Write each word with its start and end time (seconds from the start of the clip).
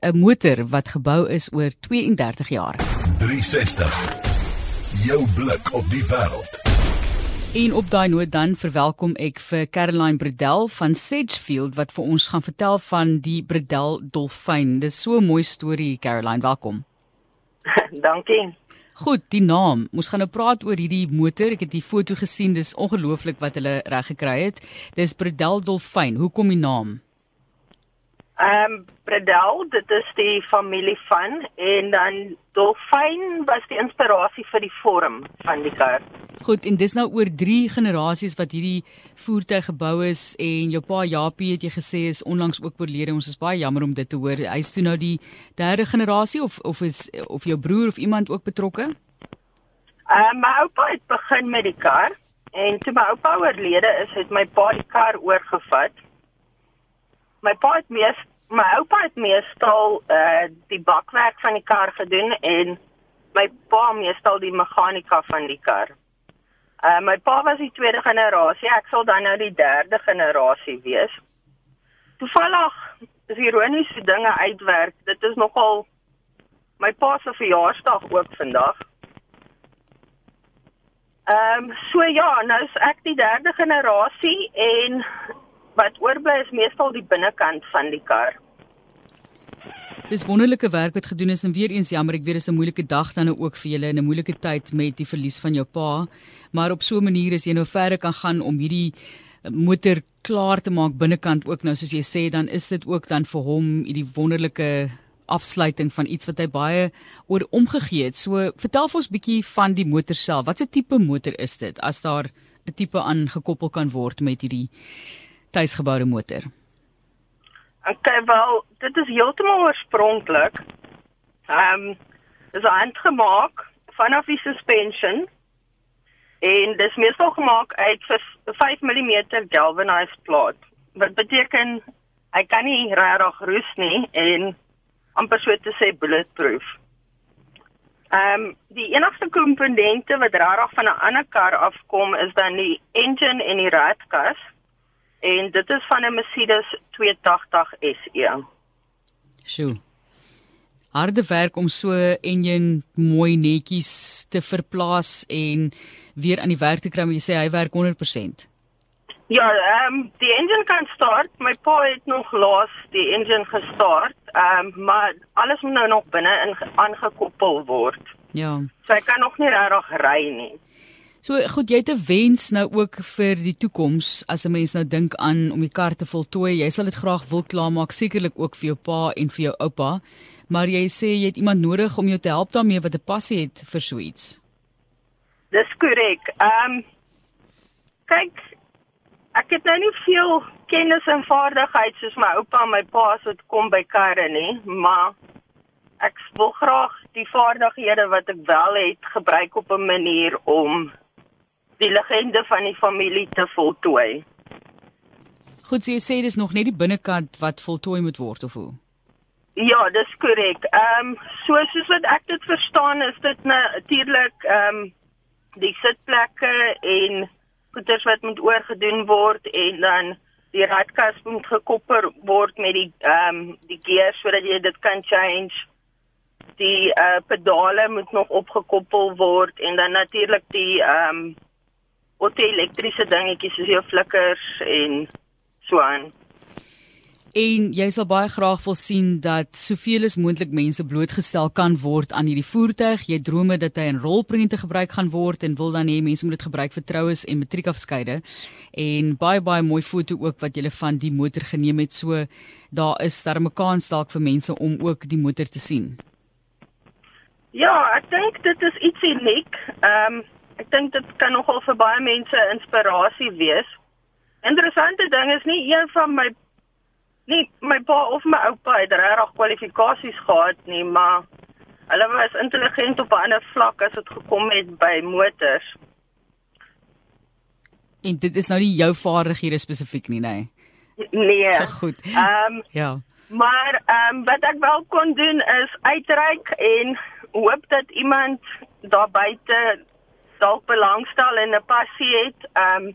'n 0.00 0.18
motor 0.18 0.66
wat 0.68 0.88
gebou 0.88 1.28
is 1.28 1.52
oor 1.52 1.70
32 1.80 2.48
jaar. 2.48 2.76
360. 3.18 3.92
Jou 5.04 5.24
blik 5.34 5.72
op 5.72 5.90
die 5.90 6.04
wêreld. 6.04 6.60
En 7.54 7.74
op 7.74 7.90
daai 7.90 8.08
noot 8.08 8.30
dan 8.30 8.56
verwelkom 8.56 9.12
ek 9.14 9.38
vir 9.38 9.68
Caroline 9.70 10.16
Bredel 10.16 10.68
van 10.68 10.94
Sedgefield 10.94 11.74
wat 11.74 11.92
vir 11.92 12.04
ons 12.04 12.28
gaan 12.28 12.42
vertel 12.42 12.78
van 12.78 13.18
die 13.22 13.42
Bredel 13.42 14.00
dolfyn. 14.02 14.80
Dis 14.80 15.00
so 15.02 15.20
'n 15.20 15.26
mooi 15.26 15.42
storie 15.42 15.98
Caroline, 15.98 16.40
welkom. 16.40 16.84
Dankie. 18.06 18.54
Goed, 18.94 19.22
die 19.28 19.42
naam. 19.42 19.88
Ons 19.92 20.08
gaan 20.08 20.18
nou 20.22 20.30
praat 20.30 20.64
oor 20.64 20.78
hierdie 20.78 21.08
motor. 21.10 21.50
Ek 21.50 21.60
het 21.60 21.70
die 21.70 21.82
foto 21.82 22.14
gesien. 22.14 22.52
Dis 22.54 22.74
ongelooflik 22.74 23.40
wat 23.42 23.54
hulle 23.54 23.80
reg 23.90 24.06
gekry 24.06 24.36
het. 24.44 24.60
Dis 24.94 25.14
Bredel 25.18 25.60
dolfyn. 25.60 26.14
Hoekom 26.16 26.48
die 26.48 26.58
naam? 26.60 27.00
Ehm 28.36 28.72
um, 28.72 28.84
Bredel, 29.04 29.66
dit 29.70 29.90
is 29.90 30.06
die 30.14 30.42
familie 30.42 30.98
van 31.06 31.46
en 31.54 31.90
dan 31.90 32.36
dolfyn 32.52 33.44
was 33.46 33.62
die 33.68 33.78
inspirasie 33.78 34.44
vir 34.48 34.60
die 34.64 34.72
vorm 34.82 35.20
van 35.44 35.60
die 35.62 35.70
kar. 35.76 36.02
Goed, 36.42 36.64
en 36.66 36.74
dis 36.76 36.96
nou 36.98 37.04
oor 37.14 37.28
3 37.30 37.68
generasies 37.76 38.34
wat 38.34 38.50
hierdie 38.56 38.82
voertuig 39.26 39.68
gebou 39.68 40.02
is 40.02 40.32
en 40.42 40.72
jou 40.74 40.80
pa 40.82 41.04
Japie 41.06 41.52
het 41.52 41.62
jy 41.62 41.70
gesê 41.76 42.00
is 42.10 42.24
onlangs 42.26 42.58
ook 42.64 42.80
oorlede. 42.82 43.14
Ons 43.14 43.28
is 43.30 43.38
baie 43.38 43.60
jammer 43.60 43.86
om 43.86 43.92
dit 43.94 44.08
te 44.08 44.18
hoor. 44.18 44.42
Hy's 44.50 44.72
toe 44.74 44.82
nou 44.82 44.96
die 44.98 45.20
derde 45.54 45.86
generasie 45.86 46.42
of 46.42 46.58
of 46.64 46.80
is 46.82 47.06
of 47.28 47.46
jou 47.46 47.58
broer 47.58 47.92
of 47.94 48.00
iemand 48.02 48.32
ook 48.34 48.42
betrokke? 48.42 48.88
Ehm 50.10 50.18
uh, 50.18 50.34
my 50.40 50.50
oupa 50.64 50.88
het 50.90 51.06
begin 51.06 51.54
met 51.54 51.70
die 51.70 51.78
kar 51.78 52.18
en 52.50 52.82
toe 52.82 52.92
my 52.98 53.06
oupa 53.14 53.36
oorlede 53.38 53.94
is, 54.02 54.10
het 54.18 54.30
my 54.30 54.44
pa 54.58 54.72
die 54.72 54.88
kar 54.90 55.22
oorgevat 55.22 55.94
my 57.44 57.54
pa 57.60 57.74
het 57.76 57.88
mees 57.88 58.20
my 58.54 58.64
oupa 58.78 59.00
het 59.02 59.16
meestal 59.16 60.02
uh 60.16 60.46
die 60.72 60.80
bakwerk 60.80 61.40
van 61.40 61.56
die 61.58 61.66
kar 61.72 61.92
gedoen 61.98 62.32
en 62.40 62.78
my 63.34 63.46
pa 63.68 63.92
meestal 63.92 64.38
die 64.38 64.52
meganika 64.52 65.22
van 65.30 65.46
die 65.50 65.60
kar. 65.60 65.90
Uh 66.84 67.00
my 67.00 67.16
pa 67.18 67.42
was 67.42 67.58
die 67.58 67.72
tweede 67.78 68.02
generasie, 68.02 68.70
ek 68.76 68.88
sal 68.92 69.04
dan 69.04 69.26
nou 69.28 69.36
die 69.40 69.54
derde 69.54 69.98
generasie 70.06 70.78
wees. 70.84 71.18
Toevallig 72.18 72.80
is 73.32 73.36
ironies 73.36 73.90
die 73.96 74.04
dinge 74.04 74.32
uitwerk. 74.38 74.94
Dit 75.04 75.22
is 75.22 75.36
nogal 75.40 75.86
my 76.78 76.92
pa 76.92 77.18
se 77.22 77.32
verjaarsdag 77.32 78.10
ook 78.10 78.36
vandag. 78.40 78.80
Ehm 81.24 81.64
um, 81.64 81.76
so 81.90 82.04
ja, 82.04 82.42
nou 82.46 82.60
is 82.64 82.80
ek 82.90 83.00
die 83.02 83.16
derde 83.16 83.52
generasie 83.56 84.50
en 84.52 85.04
wat 85.74 86.00
oorbly 86.00 86.40
is 86.42 86.50
meestal 86.50 86.92
die 86.92 87.02
binnekant 87.02 87.64
van 87.72 87.90
die 87.90 88.02
kar. 88.04 88.34
Dis 90.10 90.26
wonderlike 90.28 90.68
werk 90.68 90.94
wat 90.98 91.06
gedoen 91.08 91.32
is 91.32 91.46
en 91.48 91.54
weer 91.56 91.72
eens 91.72 91.88
jammer, 91.94 92.18
ek 92.18 92.24
weet 92.26 92.36
dis 92.36 92.48
'n 92.48 92.54
moeilike 92.54 92.84
dag 92.86 93.14
dan 93.14 93.26
nou 93.26 93.36
ook 93.38 93.56
vir 93.56 93.70
julle 93.72 93.88
en 93.88 93.98
'n 93.98 94.04
moeilike 94.04 94.36
tyd 94.38 94.72
met 94.72 94.96
die 94.96 95.06
verlies 95.06 95.40
van 95.40 95.54
jou 95.54 95.64
pa, 95.64 96.06
maar 96.52 96.70
op 96.70 96.82
so 96.82 96.98
'n 96.98 97.04
manier 97.04 97.32
is 97.32 97.46
jy 97.46 97.54
nou 97.54 97.64
verder 97.64 97.98
kan 97.98 98.12
gaan 98.12 98.40
om 98.40 98.58
hierdie 98.58 98.92
eh, 99.44 99.50
motor 99.50 100.02
klaar 100.22 100.60
te 100.60 100.70
maak 100.70 100.98
binnekant 100.98 101.46
ook 101.46 101.64
nou 101.64 101.74
soos 101.74 101.92
jy 101.92 102.02
sê 102.02 102.30
dan 102.30 102.48
is 102.48 102.68
dit 102.68 102.86
ook 102.86 103.08
dan 103.08 103.24
vir 103.24 103.40
hom 103.40 103.84
hierdie 103.84 104.06
wonderlike 104.14 104.90
afsluiting 105.26 105.92
van 105.92 106.06
iets 106.06 106.26
wat 106.26 106.38
hy 106.38 106.46
baie 106.46 106.90
oor 107.26 107.46
omgegee 107.50 108.04
het. 108.04 108.16
So 108.16 108.52
vertel 108.56 108.88
vir 108.88 109.00
ons 109.00 109.10
bietjie 109.10 109.44
van 109.44 109.74
die 109.74 109.86
motor 109.86 110.14
self. 110.14 110.46
Wat 110.46 110.60
'n 110.60 110.68
tipe 110.68 110.98
motor 110.98 111.32
is 111.38 111.56
dit 111.56 111.80
as 111.80 112.00
daar 112.00 112.30
'n 112.66 112.74
tipe 112.74 113.00
aangekoppel 113.00 113.70
kan 113.70 113.90
word 113.90 114.20
met 114.20 114.40
hierdie 114.40 114.68
tuisgeboude 115.54 116.04
motor? 116.04 116.42
Okay, 117.84 118.24
wel, 118.24 118.64
dit 118.78 118.96
is 118.96 119.12
heeltemal 119.12 119.66
oorspronklik. 119.68 120.60
Ehm 121.46 121.88
um, 121.88 121.96
dis 122.54 122.62
handgemaak 122.62 123.64
vanaf 123.98 124.24
die 124.30 124.38
suspension 124.38 125.26
en 126.38 126.76
dis 126.76 126.96
meestal 126.96 127.30
gemaak 127.30 127.74
uit 127.74 128.04
5 128.44 128.80
mm 128.80 129.12
galvanized 129.48 130.22
plaat. 130.22 130.56
Wat 130.92 131.14
beteken 131.14 131.82
hy 132.36 132.44
kan 132.46 132.64
nie 132.64 132.94
regtig 132.94 133.42
roes 133.50 133.74
nie 133.76 134.00
en 134.12 134.56
amper 135.20 135.40
so 135.42 135.56
te 135.66 135.74
sê 135.80 135.92
bulletproof. 135.98 136.64
Ehm 138.08 138.48
um, 138.48 138.48
die 138.78 138.88
enigste 138.94 139.28
komponente 139.28 140.18
wat 140.24 140.40
regtig 140.44 140.74
van 140.78 140.90
'n 140.90 141.00
ander 141.10 141.26
kar 141.28 141.54
afkom 141.68 142.14
is 142.14 142.34
dan 142.34 142.56
die 142.56 142.80
engine 142.92 143.44
en 143.44 143.56
die 143.56 143.74
radkas 143.78 144.40
en 145.32 145.50
dit 145.50 145.70
is 145.70 145.84
van 145.88 146.04
'n 146.04 146.14
Mercedes 146.14 146.68
280 146.90 147.72
SE. 147.80 148.44
Sjoe. 149.44 149.76
Harde 150.92 151.24
werk 151.28 151.56
om 151.56 151.68
so 151.68 151.90
enjin 152.20 152.84
mooi 152.94 153.36
netjies 153.36 154.26
te 154.30 154.42
verplaas 154.42 155.26
en 155.26 155.72
weer 156.14 156.40
aan 156.40 156.52
die 156.54 156.64
werk 156.68 156.80
te 156.80 156.88
kry, 156.88 157.02
maar 157.04 157.18
jy 157.18 157.24
sê 157.30 157.34
hy 157.34 157.50
werk 157.50 157.72
100%. 157.74 158.46
Ja, 159.26 159.48
ehm 159.48 159.94
um, 159.94 160.12
die 160.18 160.34
engine 160.36 160.64
kan 160.64 160.86
start. 160.94 161.30
My 161.38 161.54
pa 161.62 161.80
het 161.82 162.06
nog 162.06 162.32
laas 162.32 162.70
die 162.90 163.06
engine 163.14 163.44
gestart. 163.44 164.16
Ehm 164.32 164.66
um, 164.66 164.84
maar 164.84 165.14
alles 165.32 165.60
moet 165.60 165.72
nou 165.72 165.88
nog 165.88 166.04
binne 166.04 166.34
in 166.46 166.68
aangekoppel 166.74 167.64
word. 167.64 168.14
Ja. 168.30 168.60
So 168.86 168.92
hy 168.92 169.00
kan 169.00 169.20
nog 169.20 169.38
nie 169.38 169.48
regtig 169.48 169.88
ry 170.02 170.28
nie. 170.28 170.54
So 171.24 171.38
goed, 171.48 171.70
jy 171.72 171.78
het 171.80 171.88
'n 171.88 172.04
wens 172.04 172.50
nou 172.50 172.66
ook 172.80 172.94
vir 173.16 173.36
die 173.40 173.56
toekoms 173.56 174.24
as 174.28 174.44
'n 174.44 174.52
mens 174.52 174.74
nou 174.74 174.84
dink 174.84 175.14
aan 175.14 175.50
om 175.52 175.60
die 175.60 175.72
kar 175.72 175.94
te 175.96 176.06
voltooi. 176.06 176.52
Jy 176.60 176.70
sal 176.70 176.84
dit 176.84 176.94
graag 176.94 177.24
wil 177.30 177.42
klaarmaak, 177.42 177.92
sekerlik 177.92 178.36
ook 178.36 178.54
vir 178.54 178.66
jou 178.66 178.76
pa 178.76 179.10
en 179.16 179.30
vir 179.30 179.44
jou 179.44 179.54
oupa. 179.58 180.00
Maar 180.48 180.66
jy 180.66 180.84
sê 180.88 181.08
jy 181.16 181.26
het 181.26 181.36
iemand 181.36 181.60
nodig 181.60 181.98
om 181.98 182.08
jou 182.08 182.18
te 182.18 182.28
help 182.28 182.52
daarmee 182.52 182.80
wat 182.80 182.94
'n 182.94 183.04
passie 183.06 183.40
het 183.40 183.62
vir 183.72 183.80
so 183.80 183.98
iets. 183.98 184.40
Dis 185.50 185.70
korrek. 185.78 186.22
Ehm 186.36 186.72
um, 186.72 186.84
kyk, 188.04 188.36
ek 189.32 189.48
het 189.48 189.64
nou 189.64 189.78
nie 189.78 189.94
veel 190.04 190.42
kennis 190.66 191.06
en 191.06 191.24
vaardigheid 191.24 191.94
soos 191.94 192.16
my 192.16 192.36
oupa 192.36 192.62
en 192.62 192.70
my 192.70 192.82
pa 192.90 193.14
as 193.14 193.22
dit 193.24 193.40
kom 193.46 193.70
by 193.70 193.84
karre 193.84 194.28
nie, 194.28 194.60
maar 194.64 195.14
ek 196.00 196.16
wil 196.36 196.50
graag 196.50 196.92
die 197.12 197.28
vaardighede 197.28 198.08
wat 198.08 198.28
ek 198.28 198.46
wel 198.46 198.74
het 198.74 198.98
gebruik 199.00 199.56
op 199.56 199.70
'n 199.70 199.86
manier 199.86 200.38
om 200.44 200.92
die 201.84 201.92
legende 201.92 202.44
van 202.48 202.64
die 202.64 202.76
familie 202.80 203.26
te 203.36 203.46
voltooi. 203.54 204.24
Goed, 205.68 205.84
so 205.84 205.92
jy 205.92 206.00
sê 206.04 206.20
dis 206.24 206.36
nog 206.40 206.52
net 206.56 206.68
die 206.68 206.80
binnekant 206.84 207.38
wat 207.44 207.62
voltooi 207.64 208.00
moet 208.04 208.20
word 208.20 208.44
of 208.48 208.56
hoe? 208.58 208.72
Ja, 209.54 209.86
dis 209.94 210.10
korrek. 210.18 210.66
Ehm 210.70 211.14
um, 211.14 211.14
so 211.46 211.60
soos 211.72 211.88
wat 211.92 212.06
ek 212.16 212.26
dit 212.32 212.44
verstaan 212.50 213.02
is 213.06 213.18
dit 213.22 213.44
natuurlik 213.48 214.46
ehm 214.48 214.80
um, 214.82 214.92
die 215.62 215.72
sitplekke 215.78 216.52
en 216.96 217.28
goeders 217.76 218.04
wat 218.10 218.26
moet 218.26 218.40
oorgedoen 218.42 219.06
word 219.06 219.46
en 219.46 219.80
dan 219.80 220.16
die 220.54 220.66
radkas 220.66 221.14
moet 221.24 221.46
gekoppel 221.46 222.10
word 222.26 222.58
met 222.58 222.74
die 222.74 222.90
ehm 222.98 223.40
um, 223.44 223.56
die 223.70 223.78
gear 223.86 224.12
sodat 224.20 224.44
jy 224.50 224.58
dit 224.66 224.78
kan 224.82 225.06
change. 225.06 225.64
Die 226.58 226.90
uh, 226.90 227.22
pedale 227.26 227.88
moet 227.88 228.12
nog 228.12 228.28
opgekoppel 228.42 229.16
word 229.16 229.60
en 229.60 229.80
dan 229.80 229.96
natuurlik 230.00 230.44
die 230.58 230.82
ehm 230.82 231.24
um, 231.24 231.34
of 232.26 232.34
die 232.38 232.50
elektriese 232.50 233.06
dingetjies 233.10 233.56
soos 233.58 233.72
jou 233.76 233.82
flikkers 233.92 234.44
en 234.66 235.06
so 235.68 235.80
aan. 235.80 236.12
En 237.34 237.72
jy 237.74 237.88
sal 237.90 238.06
baie 238.06 238.28
graag 238.30 238.60
wil 238.62 238.76
sien 238.78 239.06
dat 239.18 239.56
soveel 239.58 240.04
as 240.06 240.14
moontlik 240.14 240.52
mense 240.54 240.84
blootgestel 240.86 241.48
kan 241.50 241.74
word 241.82 242.12
aan 242.14 242.28
hierdie 242.30 242.46
voertuig. 242.46 243.08
Jy 243.10 243.18
drome 243.26 243.56
dat 243.58 243.80
hy 243.80 243.88
in 243.90 243.98
rolprente 243.98 244.60
gebruik 244.60 244.94
gaan 244.94 245.10
word 245.10 245.42
en 245.42 245.56
wil 245.58 245.74
dan 245.74 245.90
hê 245.90 245.96
mense 245.98 246.22
moet 246.22 246.36
dit 246.36 246.46
gebruik 246.46 246.76
vir 246.76 246.84
troues 246.86 247.24
en 247.26 247.40
matriekafskeide. 247.42 248.20
En 248.78 249.10
baie 249.18 249.42
baie 249.42 249.66
mooi 249.66 249.82
foto 249.82 250.14
ook 250.14 250.38
wat 250.46 250.54
jy 250.54 250.70
van 250.78 251.00
die 251.02 251.10
motor 251.10 251.42
geneem 251.50 251.82
het. 251.82 251.92
So 251.92 252.22
daar 252.70 253.02
is 253.02 253.18
daar 253.24 253.42
'n 253.42 253.50
kans 253.50 253.88
dalk 253.88 254.14
vir 254.14 254.22
mense 254.22 254.54
om 254.54 254.78
ook 254.78 255.08
die 255.08 255.18
motor 255.18 255.50
te 255.50 255.58
sien. 255.58 255.98
Ja, 257.50 257.98
ek 257.98 258.10
dink 258.10 258.42
dit 258.42 258.62
is 258.62 258.76
iets 258.78 259.02
uniek. 259.02 259.54
Ehm 259.82 260.22
um, 260.22 260.33
ek 260.56 260.70
dink 260.70 260.92
dit 260.92 261.16
kan 261.16 261.32
nogal 261.32 261.60
vir 261.66 261.74
baie 261.74 262.00
mense 262.00 262.46
inspirasie 262.52 263.30
wees. 263.40 263.70
Interessante 264.44 265.08
ding 265.10 265.32
is 265.34 265.46
nie 265.48 265.62
een 265.72 265.88
van 265.94 266.14
my 266.14 266.28
nie 267.32 267.44
my 267.60 267.78
pa 267.88 267.96
of 268.16 268.24
my 268.24 268.38
oupa 268.50 268.76
het 268.82 268.92
regtig 268.92 269.32
kwalifikasies 269.38 270.18
gehad 270.26 270.58
nie, 270.66 270.84
maar 270.84 271.24
hulle 271.88 272.08
was 272.12 272.36
intelligent 272.42 273.00
op 273.00 273.12
'n 273.12 273.22
ander 273.24 273.42
vlak 273.52 273.82
as 273.82 273.92
dit 273.92 274.08
gekom 274.08 274.50
het 274.50 274.78
by 274.78 275.00
motors. 275.02 275.76
En 278.02 278.18
dit 278.18 278.36
is 278.36 278.48
nou 278.48 278.60
nie 278.60 278.74
jou 278.76 278.94
vaardighede 278.94 279.58
spesifiek 279.58 280.08
nie, 280.08 280.20
nê? 280.20 280.28
Nee. 280.28 280.50
Nee. 281.10 281.66
Goed. 281.66 281.98
Ehm 282.02 282.52
um, 282.52 282.62
ja. 282.70 283.00
Maar 283.28 283.82
ehm 283.84 284.16
um, 284.16 284.24
wat 284.24 284.42
ek 284.42 284.58
wel 284.60 284.84
kon 284.88 285.14
doen 285.14 285.40
is 285.40 285.76
uitreik 285.80 286.48
en 286.48 286.98
hoop 287.32 287.64
dat 287.68 287.90
iemand 287.90 288.40
daar 288.80 289.10
buite 289.10 289.84
dalk 290.44 290.64
belangstel 290.66 291.40
en 291.44 291.56
'n 291.56 291.66
passie 291.72 292.12
het. 292.24 292.40
Ehm 292.52 292.84
um, 292.84 292.94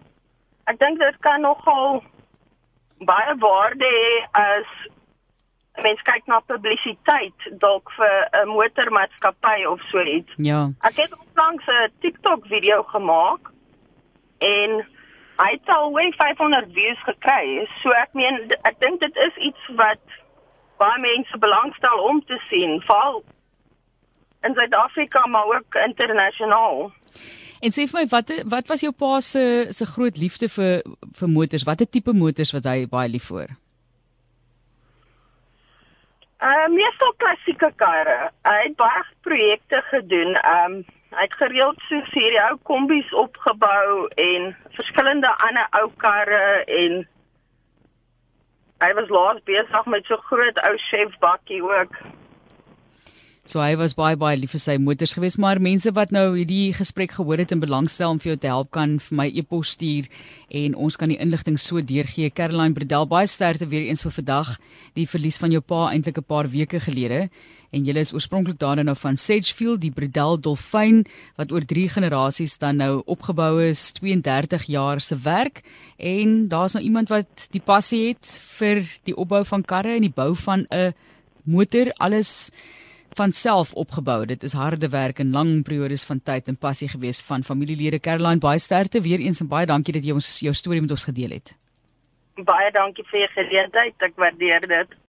ek 0.72 0.80
dink 0.80 1.00
dit 1.00 1.18
kan 1.26 1.42
nogal 1.42 2.04
baie 3.12 3.36
waarde 3.42 3.90
hê 4.00 4.14
as 4.32 4.70
mense 5.84 6.04
kyk 6.04 6.28
na 6.28 6.40
publisiteit 6.52 7.48
dalk 7.64 7.92
vir 7.98 8.16
'n 8.44 8.48
motormaatskappy 8.48 9.66
of 9.66 9.82
so 9.92 10.02
iets. 10.02 10.34
Ja. 10.38 10.62
Ek 10.90 10.96
het 11.04 11.14
onlangs 11.24 11.66
'n 11.68 11.92
TikTok 12.00 12.46
video 12.46 12.84
gemaak 12.84 13.52
en 14.38 14.70
hy 15.42 15.50
het 15.52 15.70
al 15.70 15.92
oor 15.92 16.14
500 16.18 16.68
views 16.74 17.02
gekry. 17.04 17.68
So 17.82 17.90
ek 17.90 18.14
meen 18.14 18.56
ek 18.64 18.80
dink 18.80 19.00
dit 19.00 19.16
is 19.16 19.36
iets 19.36 19.64
wat 19.76 20.04
baie 20.78 21.00
mense 21.00 21.38
belangstel 21.38 21.98
om 22.00 22.26
te 22.26 22.40
sien, 22.50 22.82
veral 22.82 23.24
in 24.44 24.54
Suid-Afrika 24.54 25.28
maar 25.28 25.46
ook 25.46 25.76
internasionaal. 25.88 26.92
En 27.60 27.74
sê 27.76 27.86
vir 27.92 27.98
my 28.00 28.06
wat 28.12 28.32
wat 28.52 28.70
was 28.72 28.84
jou 28.86 28.92
pa 28.96 29.20
se 29.20 29.68
se 29.76 29.86
groot 29.86 30.18
liefde 30.18 30.48
vir 30.50 30.84
vir 31.20 31.32
motors? 31.32 31.66
Watter 31.68 31.90
tipe 31.90 32.14
motors 32.16 32.54
wat 32.56 32.70
hy 32.72 32.86
baie 32.88 33.12
lief 33.12 33.28
vir? 33.34 33.52
Uh 36.40 36.68
meestal 36.72 37.12
klassieke 37.20 37.72
karre. 37.76 38.30
Hy 38.48 38.56
het 38.64 38.78
baie 38.80 39.04
projekte 39.28 39.84
gedoen. 39.90 40.40
Um 40.54 40.80
hy 41.10 41.26
het 41.26 41.36
gereeld 41.42 41.80
so 41.90 42.00
hierdie 42.14 42.42
ou 42.46 42.56
kombies 42.70 43.12
opgebou 43.18 44.08
en 44.24 44.52
verskillende 44.78 45.32
ander 45.48 45.68
ou 45.82 45.90
karre 45.98 46.64
en 46.80 47.00
hy 48.86 48.92
was 48.96 49.10
laas 49.12 49.40
besig 49.50 49.90
met 49.92 50.06
so 50.08 50.22
groot 50.30 50.62
ou 50.70 50.74
chef 50.88 51.16
bakkie 51.26 51.64
ook. 51.66 51.98
So 53.50 53.58
hy 53.58 53.74
was 53.80 53.96
baie 53.98 54.14
baie 54.14 54.38
lief 54.38 54.52
vir 54.54 54.62
sy 54.62 54.76
motors 54.78 55.16
geweest, 55.18 55.40
maar 55.42 55.58
mense 55.58 55.90
wat 55.98 56.12
nou 56.14 56.36
hierdie 56.36 56.70
gesprek 56.78 57.16
gehoor 57.16 57.42
het 57.42 57.50
en 57.56 57.64
belangstel 57.64 58.12
om 58.14 58.20
vir 58.22 58.36
jou 58.36 58.40
te 58.44 58.50
help 58.52 58.68
kan 58.76 58.92
vir 59.02 59.16
my 59.18 59.26
e-pos 59.42 59.72
stuur 59.74 60.06
en 60.60 60.76
ons 60.78 60.98
kan 61.02 61.10
die 61.10 61.18
inligting 61.18 61.56
so 61.58 61.82
deurgee. 61.82 62.30
Caroline 62.30 62.78
Bredel, 62.78 63.08
baie 63.10 63.26
sterkte 63.26 63.66
weer 63.72 63.88
eens 63.88 64.06
vir 64.06 64.14
vandag. 64.20 64.52
Die 64.94 65.08
verlies 65.10 65.42
van 65.42 65.50
jou 65.50 65.64
pa 65.66 65.88
eintlik 65.90 66.20
'n 66.22 66.30
paar 66.30 66.46
weke 66.46 66.78
gelede 66.78 67.32
en 67.74 67.86
jy 67.86 67.98
is 67.98 68.14
oorspronklik 68.14 68.60
daar 68.60 68.84
nou 68.84 68.96
van 68.96 69.18
Sedgefield, 69.18 69.82
die 69.82 69.92
Bredel 69.98 70.38
Dolfyn 70.38 71.08
wat 71.36 71.52
oor 71.52 71.66
3 71.66 71.90
generasies 71.90 72.60
dan 72.60 72.78
nou 72.78 73.02
opgebou 73.08 73.64
is, 73.64 73.94
32 73.94 74.64
jaar 74.70 75.02
se 75.02 75.18
werk 75.18 75.64
en 75.98 76.48
daar's 76.48 76.74
nou 76.74 76.84
iemand 76.84 77.10
wat 77.10 77.50
die 77.50 77.62
passie 77.66 78.10
het 78.10 78.42
vir 78.60 78.86
die 79.06 79.16
opbou 79.16 79.44
van 79.44 79.64
karre 79.64 79.96
en 79.96 80.02
die 80.02 80.14
bou 80.14 80.36
van 80.36 80.68
'n 80.70 80.94
motor, 81.46 81.92
alles 81.98 82.52
van 83.20 83.34
self 83.36 83.74
opgebou. 83.84 84.24
Dit 84.26 84.44
is 84.48 84.56
harde 84.56 84.90
werk 84.90 85.20
en 85.20 85.34
lang 85.36 85.64
periodes 85.68 86.06
van 86.08 86.22
tyd 86.30 86.48
en 86.48 86.58
passie 86.58 86.88
gewees 86.92 87.22
van 87.28 87.44
familielede. 87.44 88.00
Caroline, 88.00 88.40
baie 88.44 88.60
sterkte 88.60 89.02
weer 89.04 89.20
eens 89.20 89.44
en 89.44 89.52
baie 89.52 89.68
dankie 89.68 89.96
dat 89.98 90.08
jy 90.08 90.16
ons 90.16 90.30
jou 90.46 90.54
storie 90.56 90.82
met 90.86 90.96
ons 90.96 91.08
gedeel 91.10 91.36
het. 91.40 91.56
Baie 92.48 92.72
dankie 92.72 93.04
vir 93.12 93.26
die 93.26 93.32
geleentheid. 93.36 94.08
Ek 94.08 94.16
waardeer 94.24 94.68
dit. 94.72 95.00